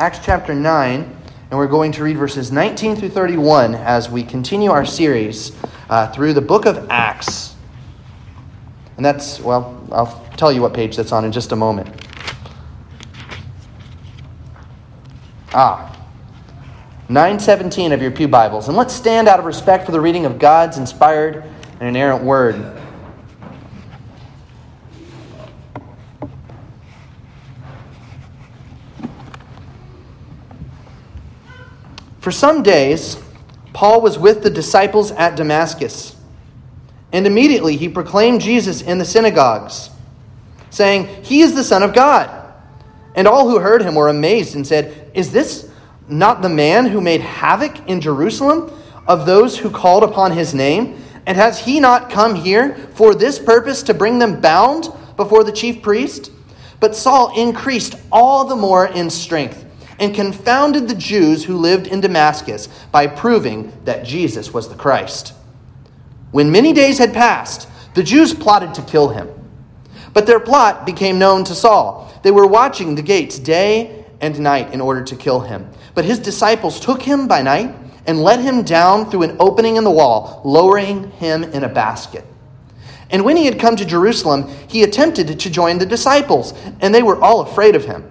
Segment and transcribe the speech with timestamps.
[0.00, 1.16] Acts chapter 9,
[1.50, 5.54] and we're going to read verses 19 through 31 as we continue our series
[5.90, 7.54] uh, through the book of Acts.
[8.96, 12.02] And that's, well, I'll tell you what page that's on in just a moment.
[15.52, 15.94] Ah,
[17.10, 18.68] 917 of your Pew Bibles.
[18.68, 21.44] And let's stand out of respect for the reading of God's inspired
[21.78, 22.54] and inerrant word.
[32.20, 33.18] For some days,
[33.72, 36.16] Paul was with the disciples at Damascus,
[37.12, 39.90] and immediately he proclaimed Jesus in the synagogues,
[40.68, 42.36] saying, He is the Son of God.
[43.14, 45.70] And all who heard him were amazed and said, Is this
[46.08, 48.70] not the man who made havoc in Jerusalem
[49.08, 51.02] of those who called upon his name?
[51.26, 55.52] And has he not come here for this purpose to bring them bound before the
[55.52, 56.30] chief priest?
[56.80, 59.64] But Saul increased all the more in strength
[60.00, 65.34] and confounded the Jews who lived in Damascus by proving that Jesus was the Christ.
[66.30, 69.28] When many days had passed, the Jews plotted to kill him.
[70.14, 72.12] But their plot became known to Saul.
[72.22, 75.68] They were watching the gates day and night in order to kill him.
[75.94, 77.74] But his disciples took him by night
[78.06, 82.24] and let him down through an opening in the wall, lowering him in a basket.
[83.10, 87.02] And when he had come to Jerusalem, he attempted to join the disciples, and they
[87.02, 88.10] were all afraid of him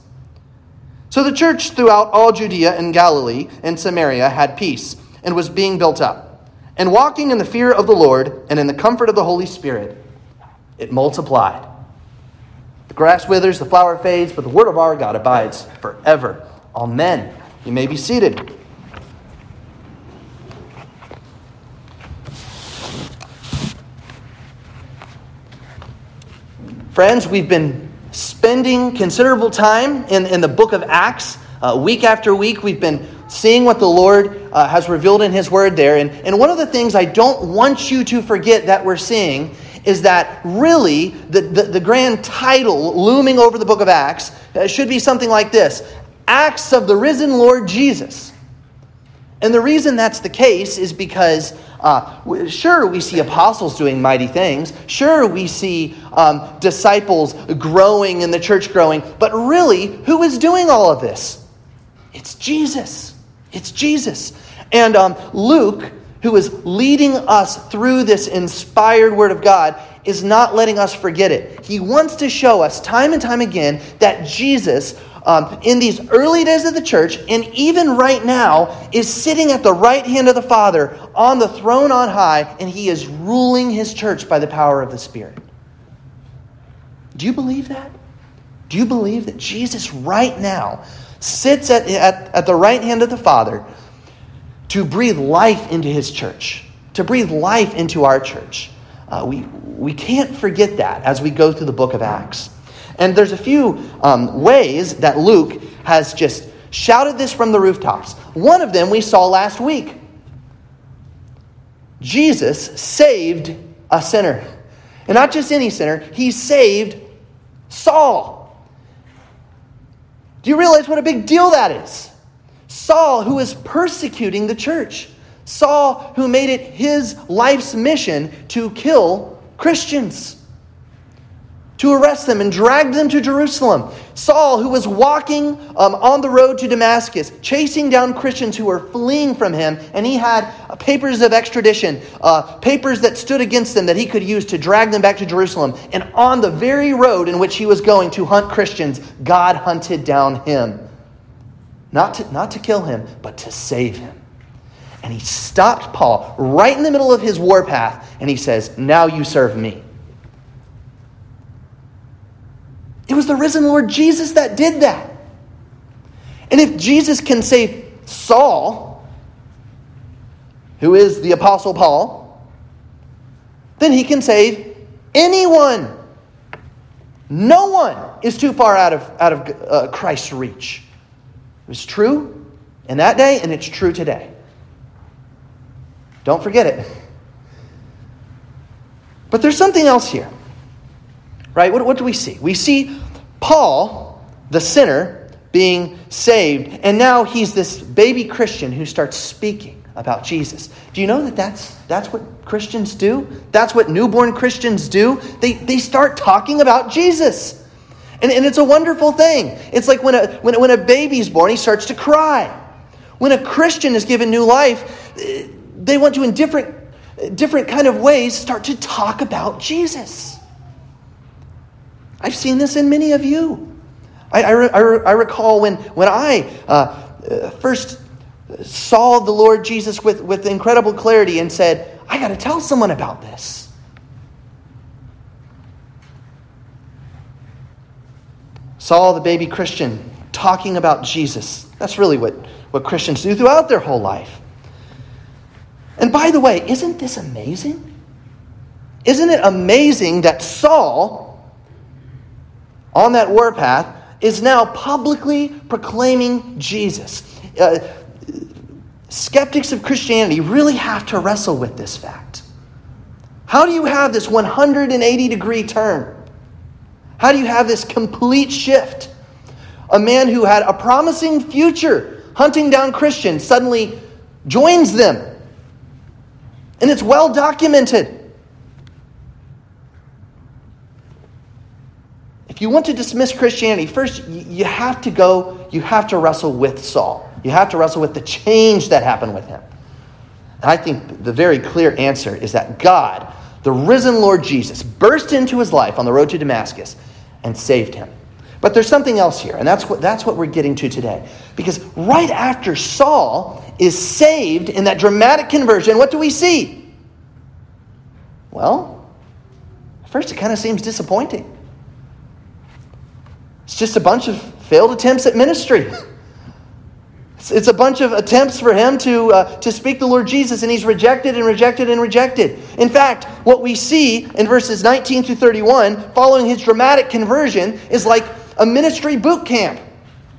[1.11, 5.77] So the church throughout all Judea and Galilee and Samaria had peace and was being
[5.77, 6.49] built up.
[6.77, 9.45] And walking in the fear of the Lord and in the comfort of the Holy
[9.45, 9.97] Spirit,
[10.77, 11.67] it multiplied.
[12.87, 16.47] The grass withers, the flower fades, but the word of our God abides forever.
[16.73, 17.35] Amen.
[17.65, 18.55] You may be seated.
[26.91, 31.37] Friends, we've been spending considerable time in, in the book of Acts.
[31.61, 35.49] Uh, week after week, we've been seeing what the Lord uh, has revealed in His
[35.49, 35.97] Word there.
[35.97, 39.55] And, and one of the things I don't want you to forget that we're seeing
[39.85, 44.67] is that really the, the, the grand title looming over the book of Acts uh,
[44.67, 45.81] should be something like this
[46.27, 48.33] Acts of the Risen Lord Jesus.
[49.41, 54.27] And the reason that's the case is because uh, sure, we see apostles doing mighty
[54.27, 54.73] things.
[54.87, 59.01] Sure, we see um, disciples growing and the church growing.
[59.19, 61.45] But really, who is doing all of this?
[62.13, 63.15] It's Jesus.
[63.51, 64.33] It's Jesus.
[64.71, 65.91] And um, Luke,
[66.21, 71.31] who is leading us through this inspired word of God, is not letting us forget
[71.31, 71.65] it.
[71.65, 76.43] He wants to show us time and time again that Jesus um, in these early
[76.43, 80.35] days of the church, and even right now, is sitting at the right hand of
[80.35, 84.47] the Father on the throne on high, and he is ruling his church by the
[84.47, 85.37] power of the Spirit.
[87.17, 87.91] Do you believe that?
[88.69, 90.85] Do you believe that Jesus right now
[91.19, 93.65] sits at, at, at the right hand of the Father
[94.69, 98.71] to breathe life into his church, to breathe life into our church?
[99.09, 102.49] Uh, we, we can't forget that as we go through the book of Acts.
[103.01, 108.13] And there's a few um, ways that Luke has just shouted this from the rooftops.
[108.35, 109.95] One of them we saw last week
[111.99, 113.55] Jesus saved
[113.89, 114.43] a sinner.
[115.07, 116.97] And not just any sinner, he saved
[117.69, 118.55] Saul.
[120.41, 122.09] Do you realize what a big deal that is?
[122.67, 125.09] Saul, who is persecuting the church.
[125.45, 130.40] Saul, who made it his life's mission to kill Christians
[131.81, 133.91] to arrest them and dragged them to Jerusalem.
[134.13, 138.91] Saul, who was walking um, on the road to Damascus, chasing down Christians who were
[138.91, 143.73] fleeing from him, and he had uh, papers of extradition, uh, papers that stood against
[143.73, 145.73] them that he could use to drag them back to Jerusalem.
[145.91, 150.03] And on the very road in which he was going to hunt Christians, God hunted
[150.03, 150.87] down him.
[151.91, 154.21] Not to, not to kill him, but to save him.
[155.01, 159.07] And he stopped Paul right in the middle of his warpath, and he says, Now
[159.07, 159.81] you serve me.
[163.11, 165.11] It was the risen Lord Jesus that did that.
[166.49, 169.05] And if Jesus can save Saul,
[170.79, 172.41] who is the Apostle Paul,
[173.79, 174.77] then he can save
[175.13, 175.93] anyone.
[177.29, 180.81] No one is too far out of, out of uh, Christ's reach.
[181.65, 182.49] It was true
[182.87, 184.31] in that day, and it's true today.
[186.23, 186.89] Don't forget it.
[189.29, 190.29] But there's something else here.
[191.53, 191.73] Right?
[191.73, 192.39] What, what do we see?
[192.39, 193.00] We see
[193.41, 200.23] Paul, the sinner, being saved, and now he's this baby Christian who starts speaking about
[200.23, 200.69] Jesus.
[200.93, 203.27] Do you know that that's, that's what Christians do?
[203.51, 205.19] That's what newborn Christians do?
[205.41, 207.67] They, they start talking about Jesus.
[208.21, 209.57] And, and it's a wonderful thing.
[209.73, 212.47] It's like when a, when, when a baby's born, he starts to cry.
[213.17, 216.75] When a Christian is given new life, eh, they want to, in different,
[217.35, 220.37] different kind of ways, start to talk about Jesus.
[222.21, 223.67] I've seen this in many of you.
[224.31, 227.99] I, I, I recall when, when I uh, first
[228.63, 232.91] saw the Lord Jesus with, with incredible clarity and said, I got to tell someone
[232.91, 233.69] about this.
[238.77, 241.63] Saul, the baby Christian, talking about Jesus.
[241.77, 242.33] That's really what,
[242.71, 244.41] what Christians do throughout their whole life.
[245.97, 247.87] And by the way, isn't this amazing?
[249.05, 251.30] Isn't it amazing that Saul,
[252.93, 257.39] on that warpath, is now publicly proclaiming Jesus?
[257.59, 257.79] Uh,
[259.09, 262.43] skeptics of Christianity really have to wrestle with this fact.
[263.45, 266.15] How do you have this 180 degree turn?
[267.17, 269.09] How do you have this complete shift?
[269.89, 273.99] A man who had a promising future hunting down Christians suddenly
[274.47, 275.35] joins them.
[276.79, 278.20] And it's well documented.
[282.51, 286.51] If you want to dismiss Christianity, first you have to go, you have to wrestle
[286.51, 287.31] with Saul.
[287.45, 289.61] You have to wrestle with the change that happened with him.
[290.61, 295.31] And I think the very clear answer is that God, the risen Lord Jesus, burst
[295.31, 296.97] into his life on the road to Damascus
[297.45, 298.09] and saved him.
[298.59, 301.29] But there's something else here, and that's what, that's what we're getting to today.
[301.55, 306.93] Because right after Saul is saved in that dramatic conversion, what do we see?
[308.51, 309.09] Well,
[310.07, 311.59] first it kind of seems disappointing.
[313.71, 315.89] It's just a bunch of failed attempts at ministry.
[317.37, 320.69] It's a bunch of attempts for him to, uh, to speak the Lord Jesus, and
[320.69, 322.59] he's rejected and rejected and rejected.
[322.77, 328.05] In fact, what we see in verses 19 through 31, following his dramatic conversion, is
[328.05, 328.25] like
[328.57, 329.79] a ministry boot camp.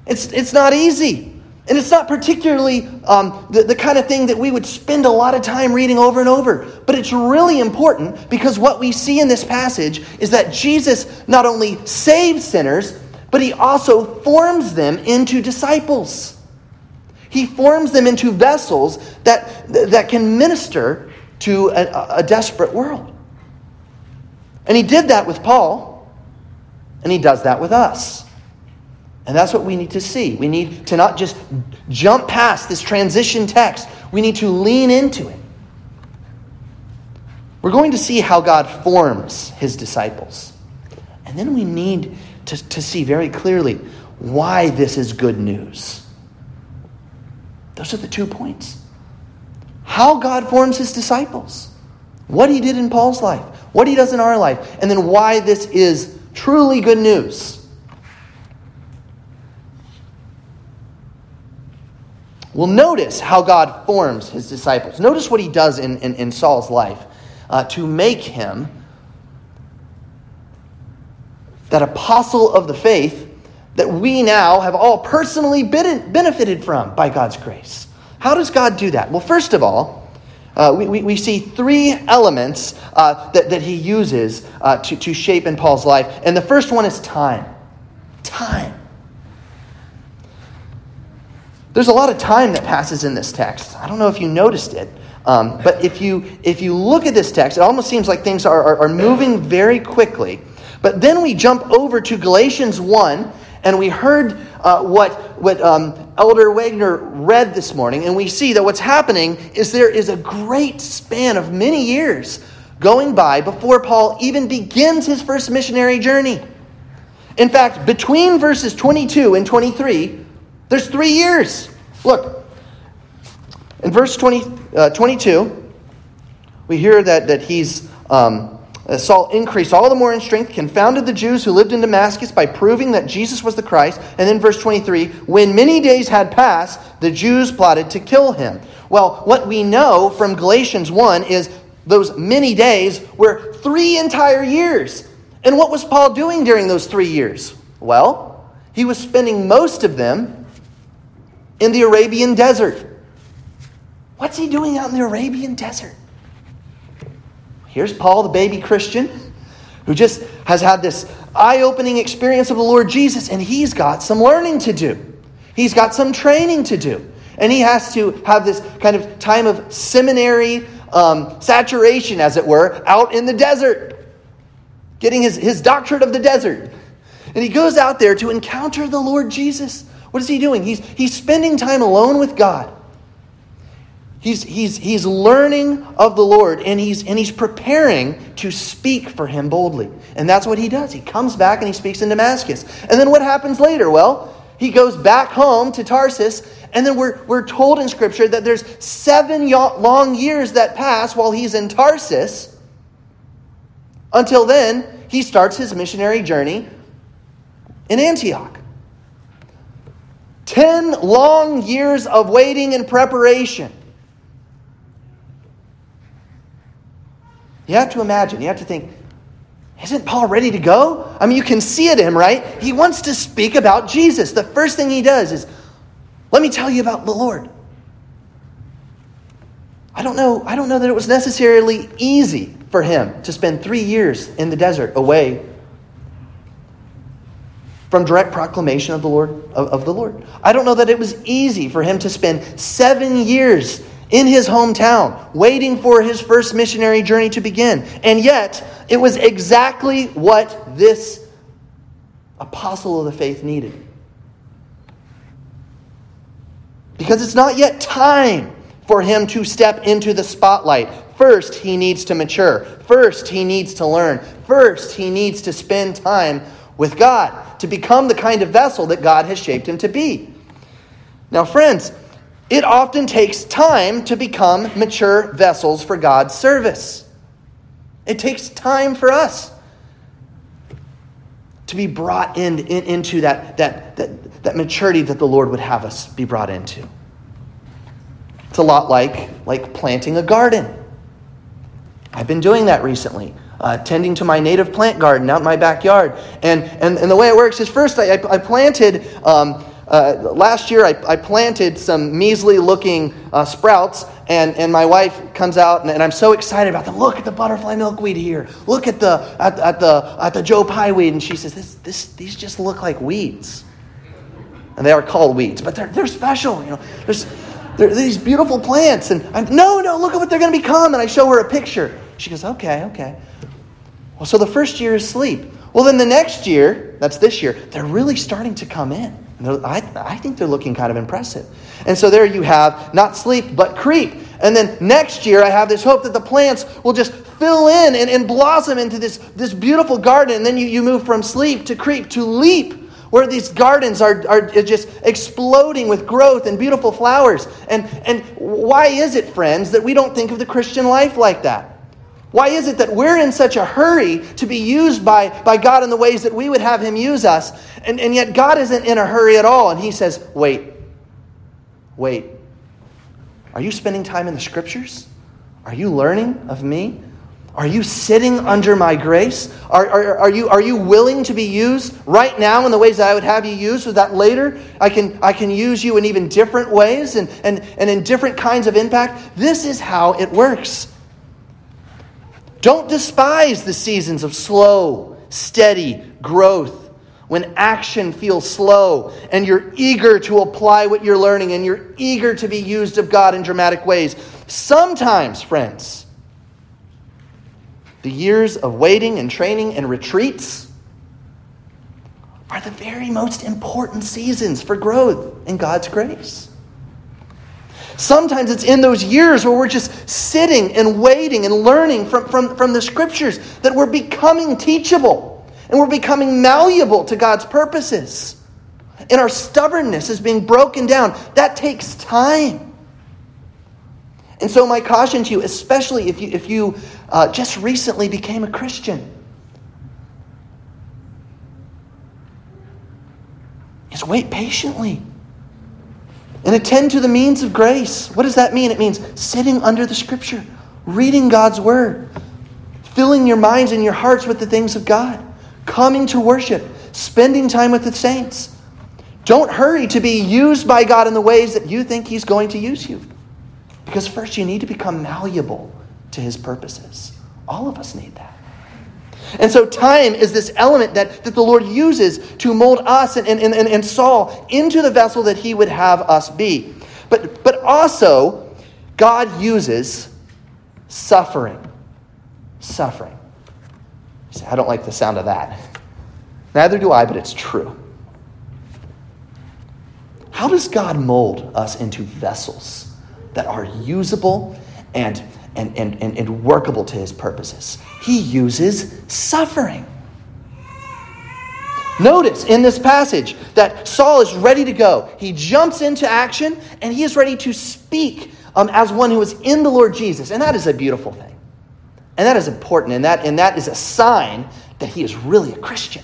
[0.06, 1.32] It's, it's not easy.
[1.68, 5.10] And it's not particularly um, the, the kind of thing that we would spend a
[5.10, 6.70] lot of time reading over and over.
[6.84, 11.46] But it's really important because what we see in this passage is that Jesus not
[11.46, 13.01] only saves sinners,
[13.32, 16.38] but he also forms them into disciples.
[17.30, 23.16] He forms them into vessels that, that can minister to a, a desperate world.
[24.66, 26.12] And he did that with Paul,
[27.02, 28.26] and he does that with us.
[29.26, 30.34] And that's what we need to see.
[30.34, 31.34] We need to not just
[31.88, 35.38] jump past this transition text, we need to lean into it.
[37.62, 40.52] We're going to see how God forms his disciples.
[41.24, 43.74] And then we need to, to see very clearly
[44.18, 46.06] why this is good news.
[47.74, 48.78] Those are the two points.
[49.84, 51.70] How God forms his disciples,
[52.28, 53.42] what he did in Paul's life,
[53.72, 57.66] what he does in our life, and then why this is truly good news.
[62.54, 65.00] Well, notice how God forms his disciples.
[65.00, 67.02] Notice what he does in, in, in Saul's life
[67.48, 68.68] uh, to make him
[71.72, 73.28] that apostle of the faith
[73.76, 77.88] that we now have all personally benefited from by God's grace.
[78.18, 79.10] How does God do that?
[79.10, 80.10] Well, first of all,
[80.54, 85.14] uh, we, we, we, see three elements uh, that, that he uses uh, to, to
[85.14, 86.20] shape in Paul's life.
[86.24, 87.46] And the first one is time.
[88.22, 88.78] Time.
[91.72, 93.74] There's a lot of time that passes in this text.
[93.76, 94.90] I don't know if you noticed it.
[95.24, 98.44] Um, but if you, if you look at this text, it almost seems like things
[98.44, 100.42] are, are, are moving very quickly.
[100.82, 103.32] But then we jump over to Galatians 1,
[103.64, 108.52] and we heard uh, what, what um, Elder Wagner read this morning, and we see
[108.52, 112.44] that what's happening is there is a great span of many years
[112.80, 116.40] going by before Paul even begins his first missionary journey.
[117.38, 120.18] In fact, between verses 22 and 23,
[120.68, 121.70] there's three years.
[122.04, 122.44] Look,
[123.84, 124.42] in verse 20,
[124.76, 125.72] uh, 22,
[126.66, 128.58] we hear that, that he's um,
[128.92, 132.30] Uh, Saul increased all the more in strength, confounded the Jews who lived in Damascus
[132.30, 133.98] by proving that Jesus was the Christ.
[134.18, 138.60] And then, verse 23 when many days had passed, the Jews plotted to kill him.
[138.90, 141.48] Well, what we know from Galatians 1 is
[141.86, 145.08] those many days were three entire years.
[145.42, 147.54] And what was Paul doing during those three years?
[147.80, 150.44] Well, he was spending most of them
[151.60, 152.86] in the Arabian desert.
[154.18, 155.94] What's he doing out in the Arabian desert?
[157.72, 159.32] Here's Paul, the baby Christian,
[159.86, 164.02] who just has had this eye opening experience of the Lord Jesus, and he's got
[164.02, 165.14] some learning to do.
[165.56, 167.10] He's got some training to do.
[167.38, 172.46] And he has to have this kind of time of seminary um, saturation, as it
[172.46, 174.06] were, out in the desert,
[174.98, 176.70] getting his, his doctorate of the desert.
[177.28, 179.84] And he goes out there to encounter the Lord Jesus.
[180.10, 180.62] What is he doing?
[180.62, 182.70] He's, he's spending time alone with God.
[184.22, 189.26] He's, he's, he's learning of the Lord and he's, and he's preparing to speak for
[189.26, 189.90] him boldly.
[190.14, 190.92] And that's what he does.
[190.92, 192.62] He comes back and he speaks in Damascus.
[192.82, 193.90] And then what happens later?
[193.90, 198.44] Well, he goes back home to Tarsus, and then we're, we're told in Scripture that
[198.44, 202.56] there's seven long years that pass while he's in Tarsus.
[204.12, 206.68] Until then, he starts his missionary journey
[207.88, 208.60] in Antioch.
[210.46, 213.72] Ten long years of waiting and preparation.
[217.72, 218.90] You have to imagine, you have to think,
[219.82, 221.16] isn't Paul ready to go?
[221.18, 222.44] I mean, you can see it in him, right?
[222.62, 224.32] He wants to speak about Jesus.
[224.32, 225.46] The first thing he does is,
[226.30, 227.48] let me tell you about the Lord.
[229.94, 233.62] I don't know, I don't know that it was necessarily easy for him to spend
[233.62, 235.42] three years in the desert away
[237.88, 240.26] from direct proclamation of the Lord of, of the Lord.
[240.42, 244.46] I don't know that it was easy for him to spend seven years in his
[244.46, 247.82] hometown, waiting for his first missionary journey to begin.
[248.04, 251.26] And yet, it was exactly what this
[252.38, 253.72] apostle of the faith needed.
[256.98, 258.54] Because it's not yet time
[258.86, 260.90] for him to step into the spotlight.
[261.16, 262.64] First, he needs to mature.
[262.86, 264.18] First, he needs to learn.
[264.46, 266.42] First, he needs to spend time
[266.76, 270.34] with God to become the kind of vessel that God has shaped him to be.
[271.30, 271.92] Now, friends,
[272.52, 277.08] it often takes time to become mature vessels for God's service.
[278.04, 279.50] It takes time for us
[281.68, 285.60] to be brought in, in, into that, that, that, that maturity that the Lord would
[285.60, 286.86] have us be brought into.
[288.50, 290.76] It's a lot like, like planting a garden.
[292.12, 295.56] I've been doing that recently, uh, tending to my native plant garden out in my
[295.56, 296.18] backyard.
[296.42, 300.70] And, and, and the way it works is first I, I planted um, uh, last
[300.70, 305.82] year, I, I, planted some measly looking uh, sprouts, and, and my wife comes out,
[305.82, 306.96] and, and, I'm so excited about them.
[306.96, 308.48] Look at the butterfly milkweed here.
[308.66, 311.12] Look at the, at, at the, at the Joe Pye weed.
[311.12, 313.64] And she says, this, this, These just look like weeds.
[314.78, 316.64] And they are called weeds, but they're, they're special.
[316.64, 317.26] You know, there's,
[317.76, 319.10] they're these beautiful plants.
[319.10, 320.94] And I'm, no, no, look at what they're going to become.
[320.94, 322.00] And I show her a picture.
[322.16, 323.20] She goes, okay, okay.
[324.16, 325.44] Well, so the first year is sleep.
[325.74, 329.22] Well, then the next year, that's this year, they're really starting to come in.
[329.46, 331.46] I, I think they're looking kind of impressive.
[331.86, 334.14] And so there you have not sleep, but creep.
[334.40, 337.94] And then next year, I have this hope that the plants will just fill in
[337.94, 340.36] and, and blossom into this, this beautiful garden.
[340.36, 342.74] And then you, you move from sleep to creep to leap,
[343.10, 347.46] where these gardens are, are just exploding with growth and beautiful flowers.
[347.68, 351.42] And, and why is it, friends, that we don't think of the Christian life like
[351.42, 351.71] that?
[352.32, 355.84] Why is it that we're in such a hurry to be used by, by God
[355.84, 357.52] in the ways that we would have Him use us,
[357.84, 359.70] and, and yet God isn't in a hurry at all?
[359.70, 360.72] And He says, Wait,
[361.96, 362.24] wait.
[363.54, 365.06] Are you spending time in the Scriptures?
[365.66, 367.00] Are you learning of me?
[367.54, 369.54] Are you sitting under my grace?
[369.68, 372.96] Are, are, are, you, are you willing to be used right now in the ways
[372.96, 375.98] that I would have you used so that later I can, I can use you
[375.98, 379.36] in even different ways and, and, and in different kinds of impact?
[379.36, 380.91] This is how it works.
[382.62, 386.90] Don't despise the seasons of slow, steady growth
[387.26, 392.36] when action feels slow and you're eager to apply what you're learning and you're eager
[392.36, 394.14] to be used of God in dramatic ways.
[394.46, 396.06] Sometimes, friends,
[398.02, 400.70] the years of waiting and training and retreats
[402.48, 406.51] are the very most important seasons for growth in God's grace.
[407.96, 412.56] Sometimes it's in those years where we're just sitting and waiting and learning from, from,
[412.56, 418.42] from the scriptures that we're becoming teachable and we're becoming malleable to God's purposes.
[419.10, 421.18] And our stubbornness is being broken down.
[421.34, 422.74] That takes time.
[424.40, 426.74] And so, my caution to you, especially if you, if you
[427.08, 429.08] uh, just recently became a Christian,
[433.92, 435.00] is wait patiently
[436.44, 438.08] and attend to the means of grace.
[438.14, 438.70] What does that mean?
[438.70, 440.44] It means sitting under the Scripture,
[440.86, 442.08] reading God's Word,
[442.94, 445.24] filling your minds and your hearts with the things of God,
[445.66, 448.56] coming to worship, spending time with the saints.
[449.24, 452.48] Don't hurry to be used by God in the ways that you think He's going
[452.50, 453.00] to use you.
[453.84, 455.70] Because first, you need to become malleable
[456.12, 457.12] to his purposes.
[457.48, 458.31] All of us need that.
[459.38, 463.26] And so, time is this element that, that the Lord uses to mold us and,
[463.26, 466.74] and, and, and Saul into the vessel that he would have us be.
[467.08, 468.54] But, but also,
[468.96, 470.08] God uses
[470.88, 471.58] suffering.
[472.60, 473.18] Suffering.
[474.30, 475.58] Say, I don't like the sound of that.
[476.54, 477.76] Neither do I, but it's true.
[480.30, 482.94] How does God mold us into vessels
[483.34, 484.58] that are usable
[484.94, 485.22] and,
[485.56, 487.78] and, and, and, and workable to his purposes?
[488.02, 489.86] He uses suffering.
[492.00, 495.10] Notice in this passage that Saul is ready to go.
[495.18, 499.34] He jumps into action and he is ready to speak um, as one who is
[499.42, 500.30] in the Lord Jesus.
[500.30, 501.38] And that is a beautiful thing.
[502.16, 502.94] And that is important.
[502.94, 506.02] And that, and that is a sign that he is really a Christian.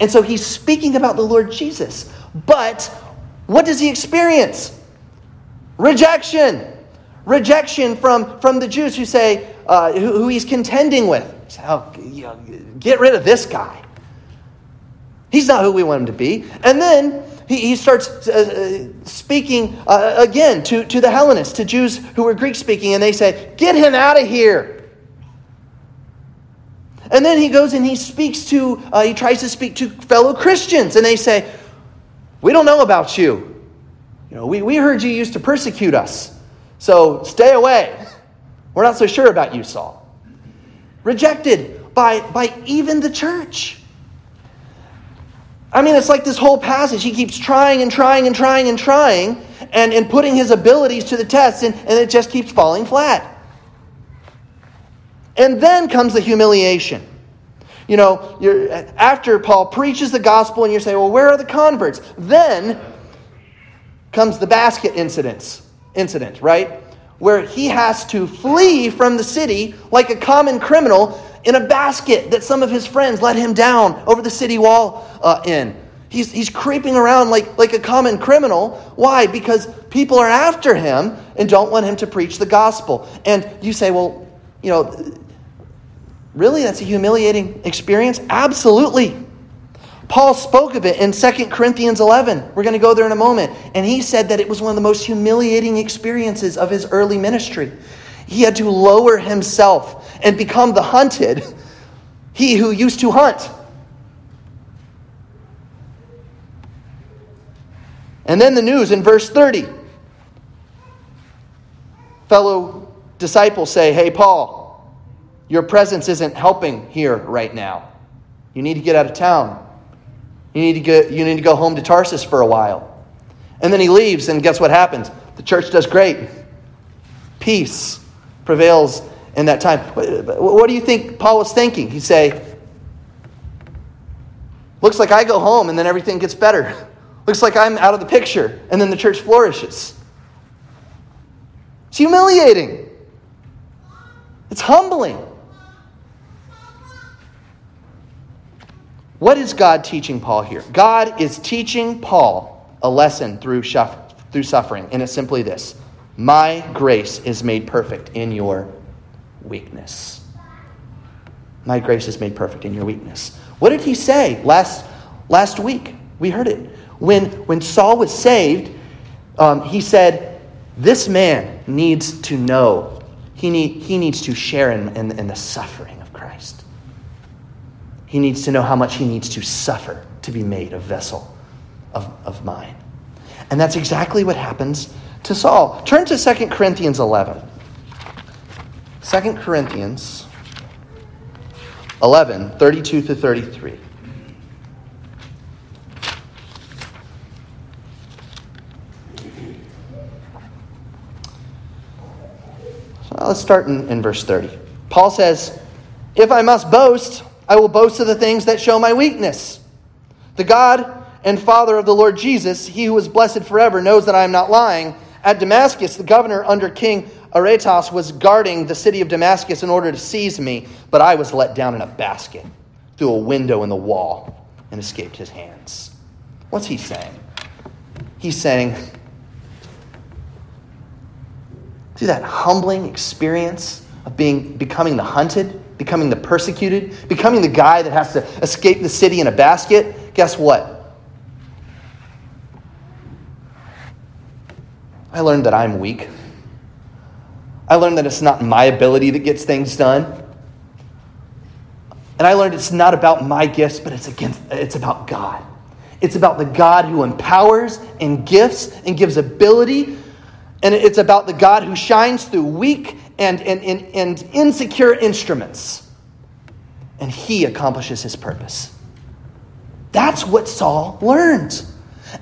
[0.00, 2.12] And so he's speaking about the Lord Jesus.
[2.46, 2.84] But
[3.46, 4.78] what does he experience?
[5.76, 6.77] Rejection.
[7.28, 11.34] Rejection from, from the Jews who say, uh, who, who, he's contending with.
[11.60, 11.92] Oh,
[12.78, 13.84] get rid of this guy.
[15.30, 16.46] He's not who we want him to be.
[16.64, 21.66] And then he, he starts uh, uh, speaking uh, again to, to the Hellenists, to
[21.66, 24.88] Jews who were Greek speaking, and they say, Get him out of here.
[27.10, 30.32] And then he goes and he speaks to, uh, he tries to speak to fellow
[30.32, 31.50] Christians, and they say,
[32.40, 33.66] We don't know about you.
[34.30, 36.37] You know, we, we heard you used to persecute us,
[36.78, 38.06] so stay away.
[38.74, 40.06] We're not so sure about you, Saul.
[41.04, 43.80] Rejected by, by even the church.
[45.72, 47.02] I mean, it's like this whole passage.
[47.02, 51.16] He keeps trying and trying and trying and trying and, and putting his abilities to
[51.16, 53.36] the test, and, and it just keeps falling flat.
[55.36, 57.06] And then comes the humiliation.
[57.86, 58.38] You know,
[58.96, 62.00] after Paul preaches the gospel, and you say, well, where are the converts?
[62.16, 62.80] Then
[64.12, 65.67] comes the basket incidents,
[65.98, 66.82] incident, right?
[67.18, 72.30] Where he has to flee from the city like a common criminal in a basket
[72.30, 75.76] that some of his friends let him down over the city wall uh, in.
[76.10, 78.76] He's, he's creeping around like, like a common criminal.
[78.96, 79.26] Why?
[79.26, 83.06] Because people are after him and don't want him to preach the gospel.
[83.26, 84.26] And you say, well,
[84.62, 85.14] you know,
[86.34, 86.62] really?
[86.62, 88.20] That's a humiliating experience?
[88.30, 89.16] Absolutely.
[90.08, 92.54] Paul spoke of it in 2 Corinthians 11.
[92.54, 93.54] We're going to go there in a moment.
[93.74, 97.18] And he said that it was one of the most humiliating experiences of his early
[97.18, 97.70] ministry.
[98.26, 101.44] He had to lower himself and become the hunted,
[102.32, 103.50] he who used to hunt.
[108.24, 109.66] And then the news in verse 30.
[112.28, 114.86] Fellow disciples say, Hey, Paul,
[115.48, 117.90] your presence isn't helping here right now.
[118.54, 119.67] You need to get out of town.
[120.58, 123.06] You need to, get, you need to go home to Tarsus for a while.
[123.60, 125.08] And then he leaves, and guess what happens?
[125.36, 126.28] The church does great.
[127.38, 128.04] Peace
[128.44, 129.78] prevails in that time.
[129.94, 131.88] What do you think Paul was thinking?
[131.92, 132.56] He'd say,
[134.82, 136.88] Looks like I go home and then everything gets better.
[137.28, 139.94] Looks like I'm out of the picture and then the church flourishes.
[141.86, 142.88] It's humiliating,
[144.50, 145.24] it's humbling.
[149.18, 150.62] What is God teaching Paul here?
[150.72, 155.74] God is teaching Paul a lesson through, through suffering, and it's simply this
[156.16, 158.68] My grace is made perfect in your
[159.42, 160.24] weakness.
[161.64, 163.36] My grace is made perfect in your weakness.
[163.58, 164.86] What did he say last,
[165.28, 165.96] last week?
[166.20, 166.70] We heard it.
[167.00, 168.70] When, when Saul was saved,
[169.38, 170.40] um, he said,
[170.76, 173.02] This man needs to know,
[173.34, 175.97] he, need, he needs to share in, in, in the suffering.
[178.08, 181.36] He needs to know how much he needs to suffer to be made a vessel
[181.92, 182.74] of, of mine.
[183.50, 184.94] And that's exactly what happens
[185.24, 185.82] to Saul.
[185.82, 187.42] Turn to 2 Corinthians 11.
[189.02, 190.26] 2 Corinthians
[192.02, 193.78] 11, 32 to 33.
[203.08, 204.50] So let's start in, in verse 30.
[204.90, 205.60] Paul says,
[206.14, 209.60] If I must boast, I will boast of the things that show my weakness.
[210.36, 214.14] The God and Father of the Lord Jesus, he who is blessed forever, knows that
[214.14, 214.94] I am not lying.
[215.24, 219.90] At Damascus, the governor under King Aretas was guarding the city of Damascus in order
[219.90, 222.44] to seize me, but I was let down in a basket
[222.96, 225.90] through a window in the wall and escaped his hands.
[226.50, 227.18] What's he saying?
[228.18, 228.74] He's saying,
[231.96, 237.82] through that humbling experience of being becoming the hunted, becoming the persecuted, becoming the guy
[237.82, 240.96] that has to escape the city in a basket, guess what?
[245.12, 246.08] I learned that I'm weak.
[247.68, 250.24] I learned that it's not my ability that gets things done.
[252.18, 255.44] And I learned it's not about my gifts, but it's against it's about God.
[256.00, 259.98] It's about the God who empowers and gifts and gives ability.
[260.62, 265.88] And it's about the God who shines through weak and, and, and, and insecure instruments.
[267.00, 268.74] And he accomplishes his purpose.
[269.92, 271.64] That's what Saul learned.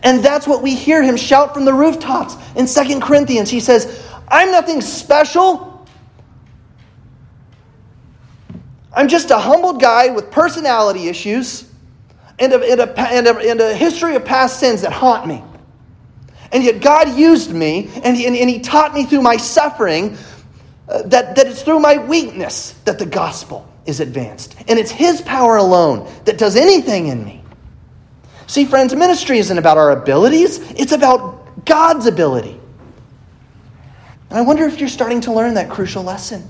[0.03, 3.49] And that's what we hear him shout from the rooftops in Second Corinthians.
[3.49, 5.87] He says, I'm nothing special.
[8.93, 11.71] I'm just a humbled guy with personality issues
[12.39, 15.43] and a, and, a, and, a, and a history of past sins that haunt me.
[16.53, 20.17] And yet God used me, and He, and, and he taught me through my suffering
[20.89, 24.57] uh, that, that it's through my weakness that the gospel is advanced.
[24.69, 27.43] And it's His power alone that does anything in me.
[28.47, 32.61] See, friends, ministry isn't about our abilities, it's about God's ability.
[34.31, 36.49] And I wonder if you're starting to learn that crucial lesson.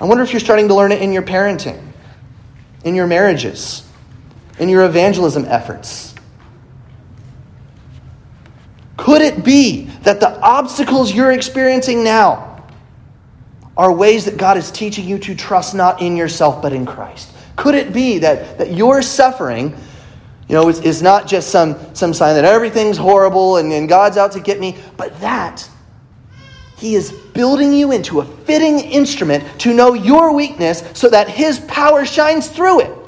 [0.00, 1.80] I wonder if you're starting to learn it in your parenting,
[2.84, 3.88] in your marriages,
[4.58, 6.11] in your evangelism efforts.
[9.02, 12.64] Could it be that the obstacles you're experiencing now
[13.76, 17.32] are ways that God is teaching you to trust not in yourself but in Christ?
[17.56, 19.76] Could it be that, that your suffering
[20.48, 24.16] you know, is, is not just some, some sign that everything's horrible and, and God's
[24.16, 25.68] out to get me, but that
[26.76, 31.58] He is building you into a fitting instrument to know your weakness so that His
[31.58, 33.01] power shines through it.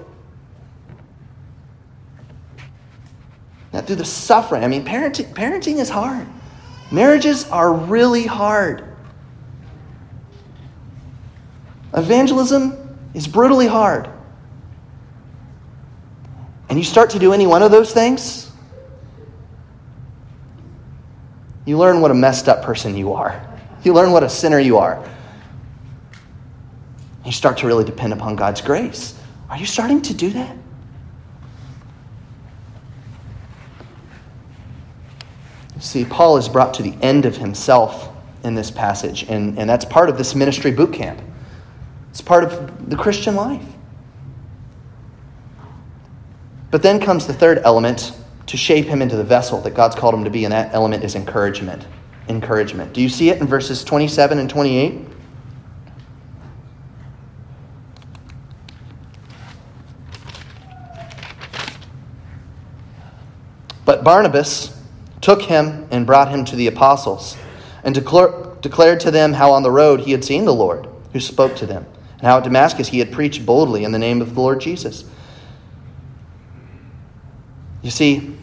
[3.74, 4.64] Not through the suffering.
[4.64, 6.26] I mean, parenting, parenting is hard.
[6.90, 8.84] Marriages are really hard.
[11.92, 14.08] Evangelism is brutally hard
[16.74, 18.50] and you start to do any one of those things,
[21.66, 23.40] you learn what a messed up person you are.
[23.84, 25.08] You learn what a sinner you are.
[27.24, 29.16] You start to really depend upon God's grace.
[29.48, 30.56] Are you starting to do that?
[35.84, 38.08] See, Paul is brought to the end of himself
[38.42, 41.20] in this passage, and, and that's part of this ministry boot camp.
[42.08, 43.66] It's part of the Christian life.
[46.70, 48.12] But then comes the third element
[48.46, 51.04] to shape him into the vessel that God's called him to be, and that element
[51.04, 51.86] is encouragement.
[52.30, 52.94] Encouragement.
[52.94, 55.00] Do you see it in verses 27 and 28?
[63.84, 64.74] But Barnabas
[65.24, 67.34] took him and brought him to the apostles,
[67.82, 71.56] and declared to them how on the road he had seen the Lord, who spoke
[71.56, 71.86] to them,
[72.18, 75.06] and how at Damascus he had preached boldly in the name of the Lord Jesus.
[77.80, 78.36] You see,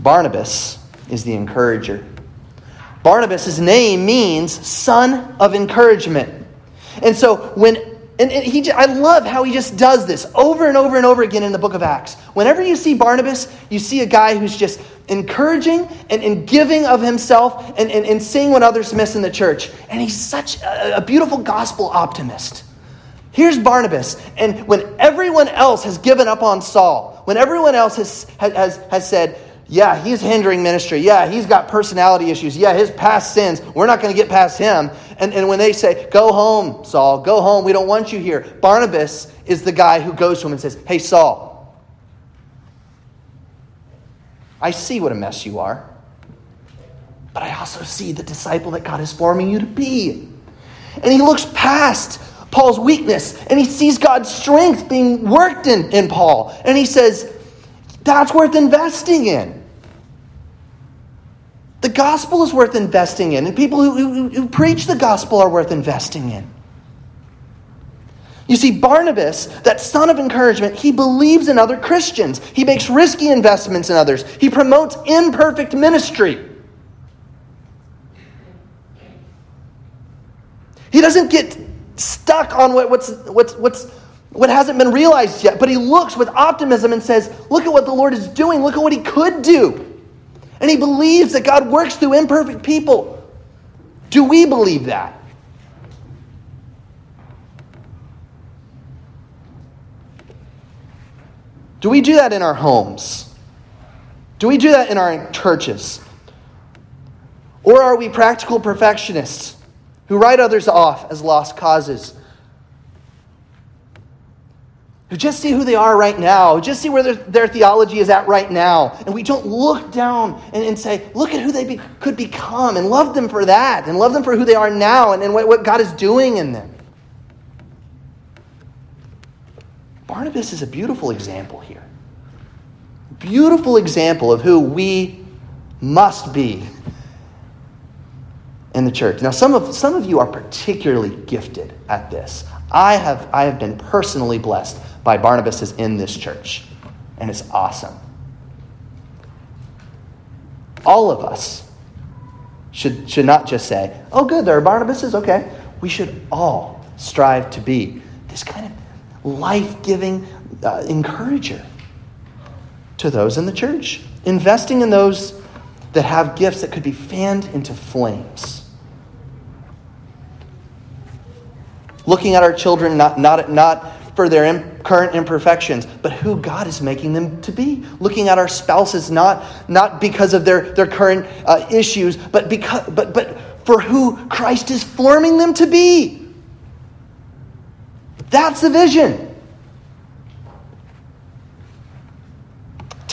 [0.00, 0.78] Barnabas
[1.10, 2.06] is the encourager.
[3.02, 6.46] Barnabas' name means son of encouragement.
[7.02, 7.87] And so when
[8.18, 11.42] and, he I love how he just does this over and over and over again
[11.42, 12.14] in the book of Acts.
[12.34, 17.00] Whenever you see Barnabas, you see a guy who's just encouraging and, and giving of
[17.00, 19.70] himself and, and, and seeing what others miss in the church.
[19.88, 22.64] And he's such a, a beautiful gospel optimist.
[23.30, 28.24] Here's Barnabas, and when everyone else has given up on Saul, when everyone else has,
[28.40, 30.98] has, has said, yeah, he's hindering ministry.
[30.98, 32.56] Yeah, he's got personality issues.
[32.56, 34.90] Yeah, his past sins, we're not going to get past him.
[35.18, 38.40] And, and when they say, go home, Saul, go home, we don't want you here,
[38.60, 41.76] Barnabas is the guy who goes to him and says, hey, Saul,
[44.60, 45.88] I see what a mess you are,
[47.34, 50.28] but I also see the disciple that God is forming you to be.
[50.94, 56.08] And he looks past Paul's weakness and he sees God's strength being worked in, in
[56.08, 56.56] Paul.
[56.64, 57.32] And he says,
[58.02, 59.57] that's worth investing in.
[61.80, 65.48] The gospel is worth investing in, and people who, who, who preach the gospel are
[65.48, 66.48] worth investing in.
[68.48, 72.38] You see, Barnabas, that son of encouragement, he believes in other Christians.
[72.38, 74.24] He makes risky investments in others.
[74.36, 76.46] He promotes imperfect ministry.
[80.90, 81.58] He doesn't get
[81.96, 83.90] stuck on what, what's, what's, what's,
[84.30, 85.60] what hasn't been realized yet.
[85.60, 88.62] But he looks with optimism and says, Look at what the Lord is doing.
[88.62, 89.87] Look at what he could do.
[90.60, 93.22] And he believes that God works through imperfect people.
[94.10, 95.14] Do we believe that?
[101.80, 103.32] Do we do that in our homes?
[104.38, 106.00] Do we do that in our churches?
[107.62, 109.58] Or are we practical perfectionists?
[110.08, 112.14] who write others off as lost causes.
[115.16, 118.28] Just see who they are right now, just see where their, their theology is at
[118.28, 118.92] right now.
[119.06, 122.76] And we don't look down and, and say, look at who they be, could become
[122.76, 125.32] and love them for that and love them for who they are now and, and
[125.32, 126.74] what, what God is doing in them.
[130.06, 131.84] Barnabas is a beautiful example here.
[133.18, 135.24] Beautiful example of who we
[135.80, 136.66] must be
[138.74, 139.22] in the church.
[139.22, 142.44] Now, some of, some of you are particularly gifted at this.
[142.70, 146.64] I have, I have been personally blessed by Barnabas in this church,
[147.18, 147.94] and it's awesome.
[150.84, 151.68] All of us
[152.72, 155.50] should, should not just say, oh, good, there are Barnabases, okay.
[155.80, 158.72] We should all strive to be this kind of
[159.24, 160.26] life giving
[160.62, 161.64] uh, encourager
[162.98, 165.40] to those in the church, investing in those
[165.92, 168.57] that have gifts that could be fanned into flames.
[172.08, 176.66] Looking at our children not, not, not for their Im- current imperfections, but who God
[176.66, 177.84] is making them to be.
[178.00, 182.88] Looking at our spouses not, not because of their, their current uh, issues, but, because,
[182.88, 186.26] but, but for who Christ is forming them to be.
[188.30, 189.27] That's the vision.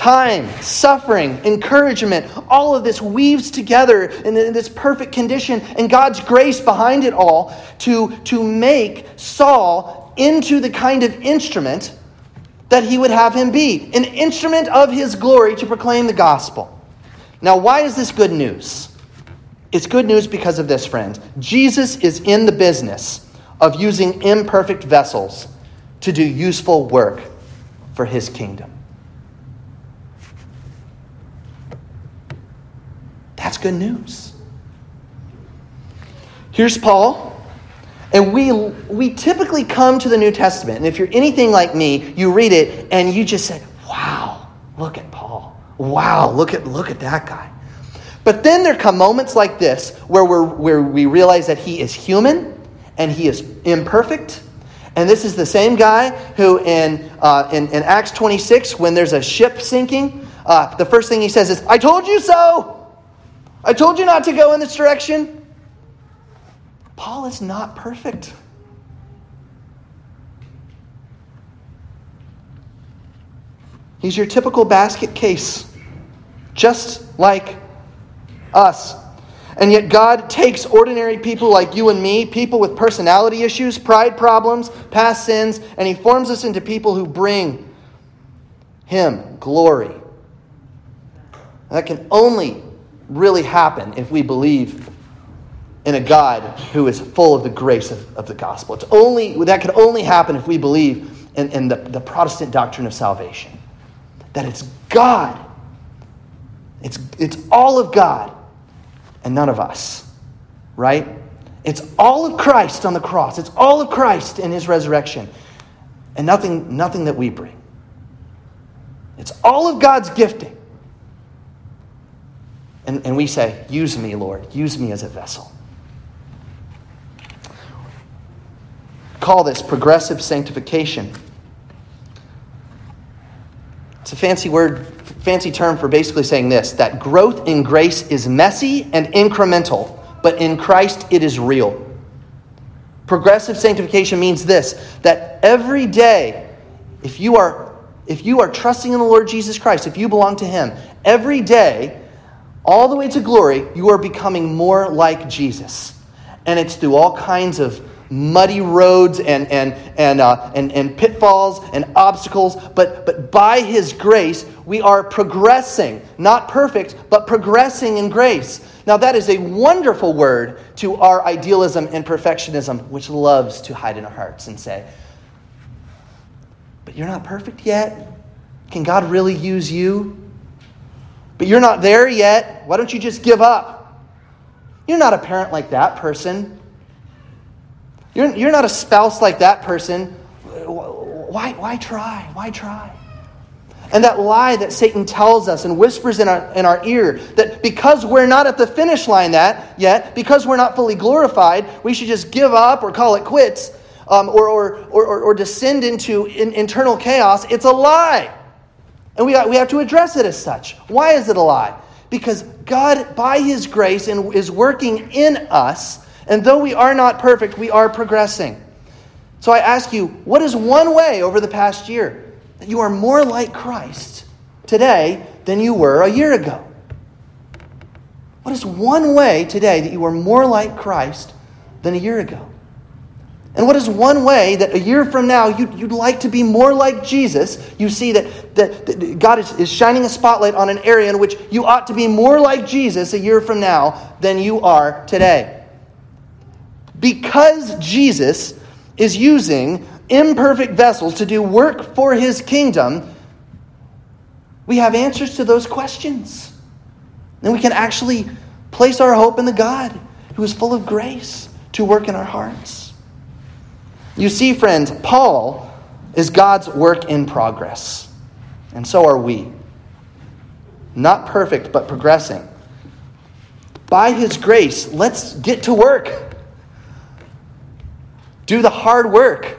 [0.05, 6.59] Time, suffering, encouragement, all of this weaves together in this perfect condition, and God's grace
[6.59, 11.97] behind it all to, to make Saul into the kind of instrument
[12.69, 16.79] that he would have him be an instrument of his glory to proclaim the gospel.
[17.41, 18.89] Now, why is this good news?
[19.71, 21.19] It's good news because of this, friends.
[21.39, 23.27] Jesus is in the business
[23.59, 25.47] of using imperfect vessels
[26.01, 27.23] to do useful work
[27.95, 28.71] for his kingdom.
[33.55, 34.33] That's good news.
[36.51, 37.41] Here's Paul.
[38.11, 42.11] And we, we typically come to the New Testament, and if you're anything like me,
[42.17, 45.57] you read it and you just say, wow, look at Paul.
[45.77, 47.49] Wow, look at, look at that guy.
[48.25, 51.93] But then there come moments like this where, we're, where we realize that he is
[51.93, 52.61] human
[52.97, 54.43] and he is imperfect.
[54.97, 59.13] And this is the same guy who, in, uh, in, in, Acts 26, when there's
[59.13, 62.84] a ship sinking, uh, the first thing he says is, I told you so!
[63.65, 65.43] I told you not to go in this direction.
[66.95, 68.31] Paul is not perfect.
[73.97, 75.67] He's your typical basket case,
[76.53, 77.55] just like
[78.53, 78.93] us.
[79.57, 84.15] And yet, God takes ordinary people like you and me, people with personality issues, pride
[84.15, 87.67] problems, past sins, and He forms us into people who bring
[88.85, 89.91] Him glory.
[91.71, 92.61] That can only
[93.09, 94.89] really happen if we believe
[95.85, 96.41] in a God
[96.71, 98.75] who is full of the grace of, of the gospel.
[98.75, 102.87] It's only, that can only happen if we believe in, in the, the Protestant doctrine
[102.87, 103.51] of salvation.
[104.33, 105.39] That it's God,
[106.81, 108.35] it's, it's all of God
[109.23, 110.11] and none of us,
[110.75, 111.07] right?
[111.63, 113.37] It's all of Christ on the cross.
[113.37, 115.29] It's all of Christ in his resurrection
[116.15, 117.59] and nothing, nothing that we bring.
[119.17, 120.55] It's all of God's gifting.
[122.87, 124.53] And, and we say, Use me, Lord.
[124.53, 125.51] Use me as a vessel.
[129.19, 131.11] Call this progressive sanctification.
[134.01, 134.85] It's a fancy word
[135.25, 140.39] fancy term for basically saying this that growth in grace is messy and incremental, but
[140.39, 141.83] in Christ it is real.
[143.07, 146.47] Progressive sanctification means this that every day,
[147.01, 150.35] if you are if you are trusting in the Lord Jesus Christ, if you belong
[150.35, 150.71] to Him,
[151.03, 152.04] every day,
[152.65, 155.99] all the way to glory, you are becoming more like Jesus.
[156.45, 161.63] And it's through all kinds of muddy roads and, and, and, uh, and, and pitfalls
[161.73, 168.09] and obstacles, but, but by His grace, we are progressing, not perfect, but progressing in
[168.09, 168.67] grace.
[168.85, 173.97] Now, that is a wonderful word to our idealism and perfectionism, which loves to hide
[173.97, 174.87] in our hearts and say,
[176.83, 178.11] But you're not perfect yet.
[178.69, 180.24] Can God really use you?
[181.37, 182.63] But you're not there yet.
[182.65, 184.01] Why don't you just give up?
[184.87, 186.59] You're not a parent like that person.
[188.13, 190.11] You're, you're not a spouse like that person.
[190.45, 192.29] Why, why try?
[192.33, 192.95] Why try?
[193.91, 197.61] And that lie that Satan tells us and whispers in our, in our ear that
[197.61, 201.93] because we're not at the finish line that yet, because we're not fully glorified, we
[201.93, 203.71] should just give up or call it quits
[204.07, 208.33] um, or, or, or, or, descend into in, internal chaos, it's a lie.
[209.17, 210.75] And we, we have to address it as such.
[210.87, 211.79] Why is it a lie?
[212.09, 217.19] Because God, by His grace, and is working in us and though we are not
[217.19, 218.61] perfect, we are progressing.
[219.39, 222.89] So I ask you, what is one way over the past year that you are
[222.89, 224.25] more like Christ
[224.65, 226.65] today than you were a year ago?
[228.41, 231.33] What is one way today that you are more like Christ
[231.83, 232.49] than a year ago?
[233.55, 236.43] And what is one way that a year from now you'd, you'd like to be
[236.43, 237.73] more like Jesus?
[237.79, 241.19] You see that, that, that God is, is shining a spotlight on an area in
[241.19, 245.05] which you ought to be more like Jesus a year from now than you are
[245.05, 245.63] today.
[246.99, 248.59] Because Jesus
[248.97, 253.15] is using imperfect vessels to do work for his kingdom,
[254.67, 256.51] we have answers to those questions.
[257.41, 258.27] And we can actually
[258.71, 259.97] place our hope in the God
[260.35, 262.84] who is full of grace to work in our hearts.
[264.17, 265.71] You see, friends, Paul
[266.15, 268.13] is God's work in progress,
[268.73, 269.51] and so are we.
[270.95, 272.47] Not perfect, but progressing.
[273.87, 276.35] By his grace, let's get to work.
[278.45, 279.57] Do the hard work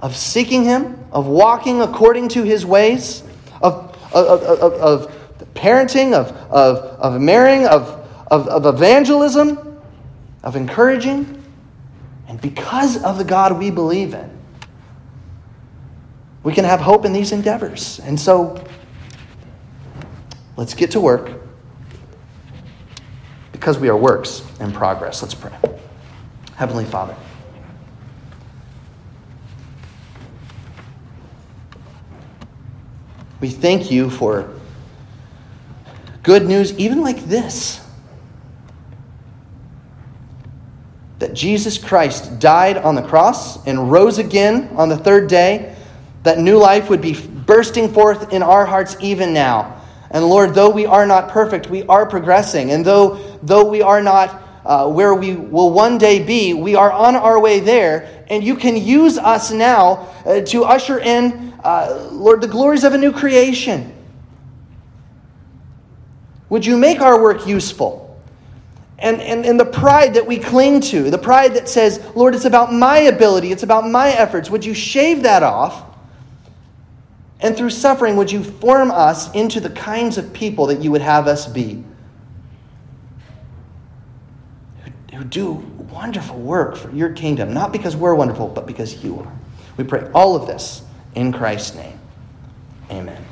[0.00, 3.22] of seeking him, of walking according to his ways,
[3.62, 9.80] of, of, of, of parenting, of, of, of marrying, of, of, of evangelism,
[10.42, 11.35] of encouraging.
[12.28, 14.30] And because of the God we believe in,
[16.42, 18.00] we can have hope in these endeavors.
[18.00, 18.62] And so,
[20.56, 21.30] let's get to work
[23.52, 25.22] because we are works in progress.
[25.22, 25.52] Let's pray.
[26.56, 27.16] Heavenly Father,
[33.40, 34.50] we thank you for
[36.22, 37.85] good news, even like this.
[41.36, 45.76] Jesus Christ died on the cross and rose again on the third day,
[46.22, 49.80] that new life would be bursting forth in our hearts even now.
[50.10, 52.70] And Lord, though we are not perfect, we are progressing.
[52.70, 56.90] And though, though we are not uh, where we will one day be, we are
[56.90, 58.24] on our way there.
[58.28, 62.94] And you can use us now uh, to usher in, uh, Lord, the glories of
[62.94, 63.92] a new creation.
[66.48, 68.05] Would you make our work useful?
[68.98, 72.46] And, and, and the pride that we cling to, the pride that says, Lord, it's
[72.46, 75.84] about my ability, it's about my efforts, would you shave that off?
[77.40, 81.02] And through suffering, would you form us into the kinds of people that you would
[81.02, 81.84] have us be?
[84.82, 85.52] Who, who do
[85.90, 89.32] wonderful work for your kingdom, not because we're wonderful, but because you are.
[89.76, 90.82] We pray all of this
[91.14, 91.98] in Christ's name.
[92.90, 93.22] Amen.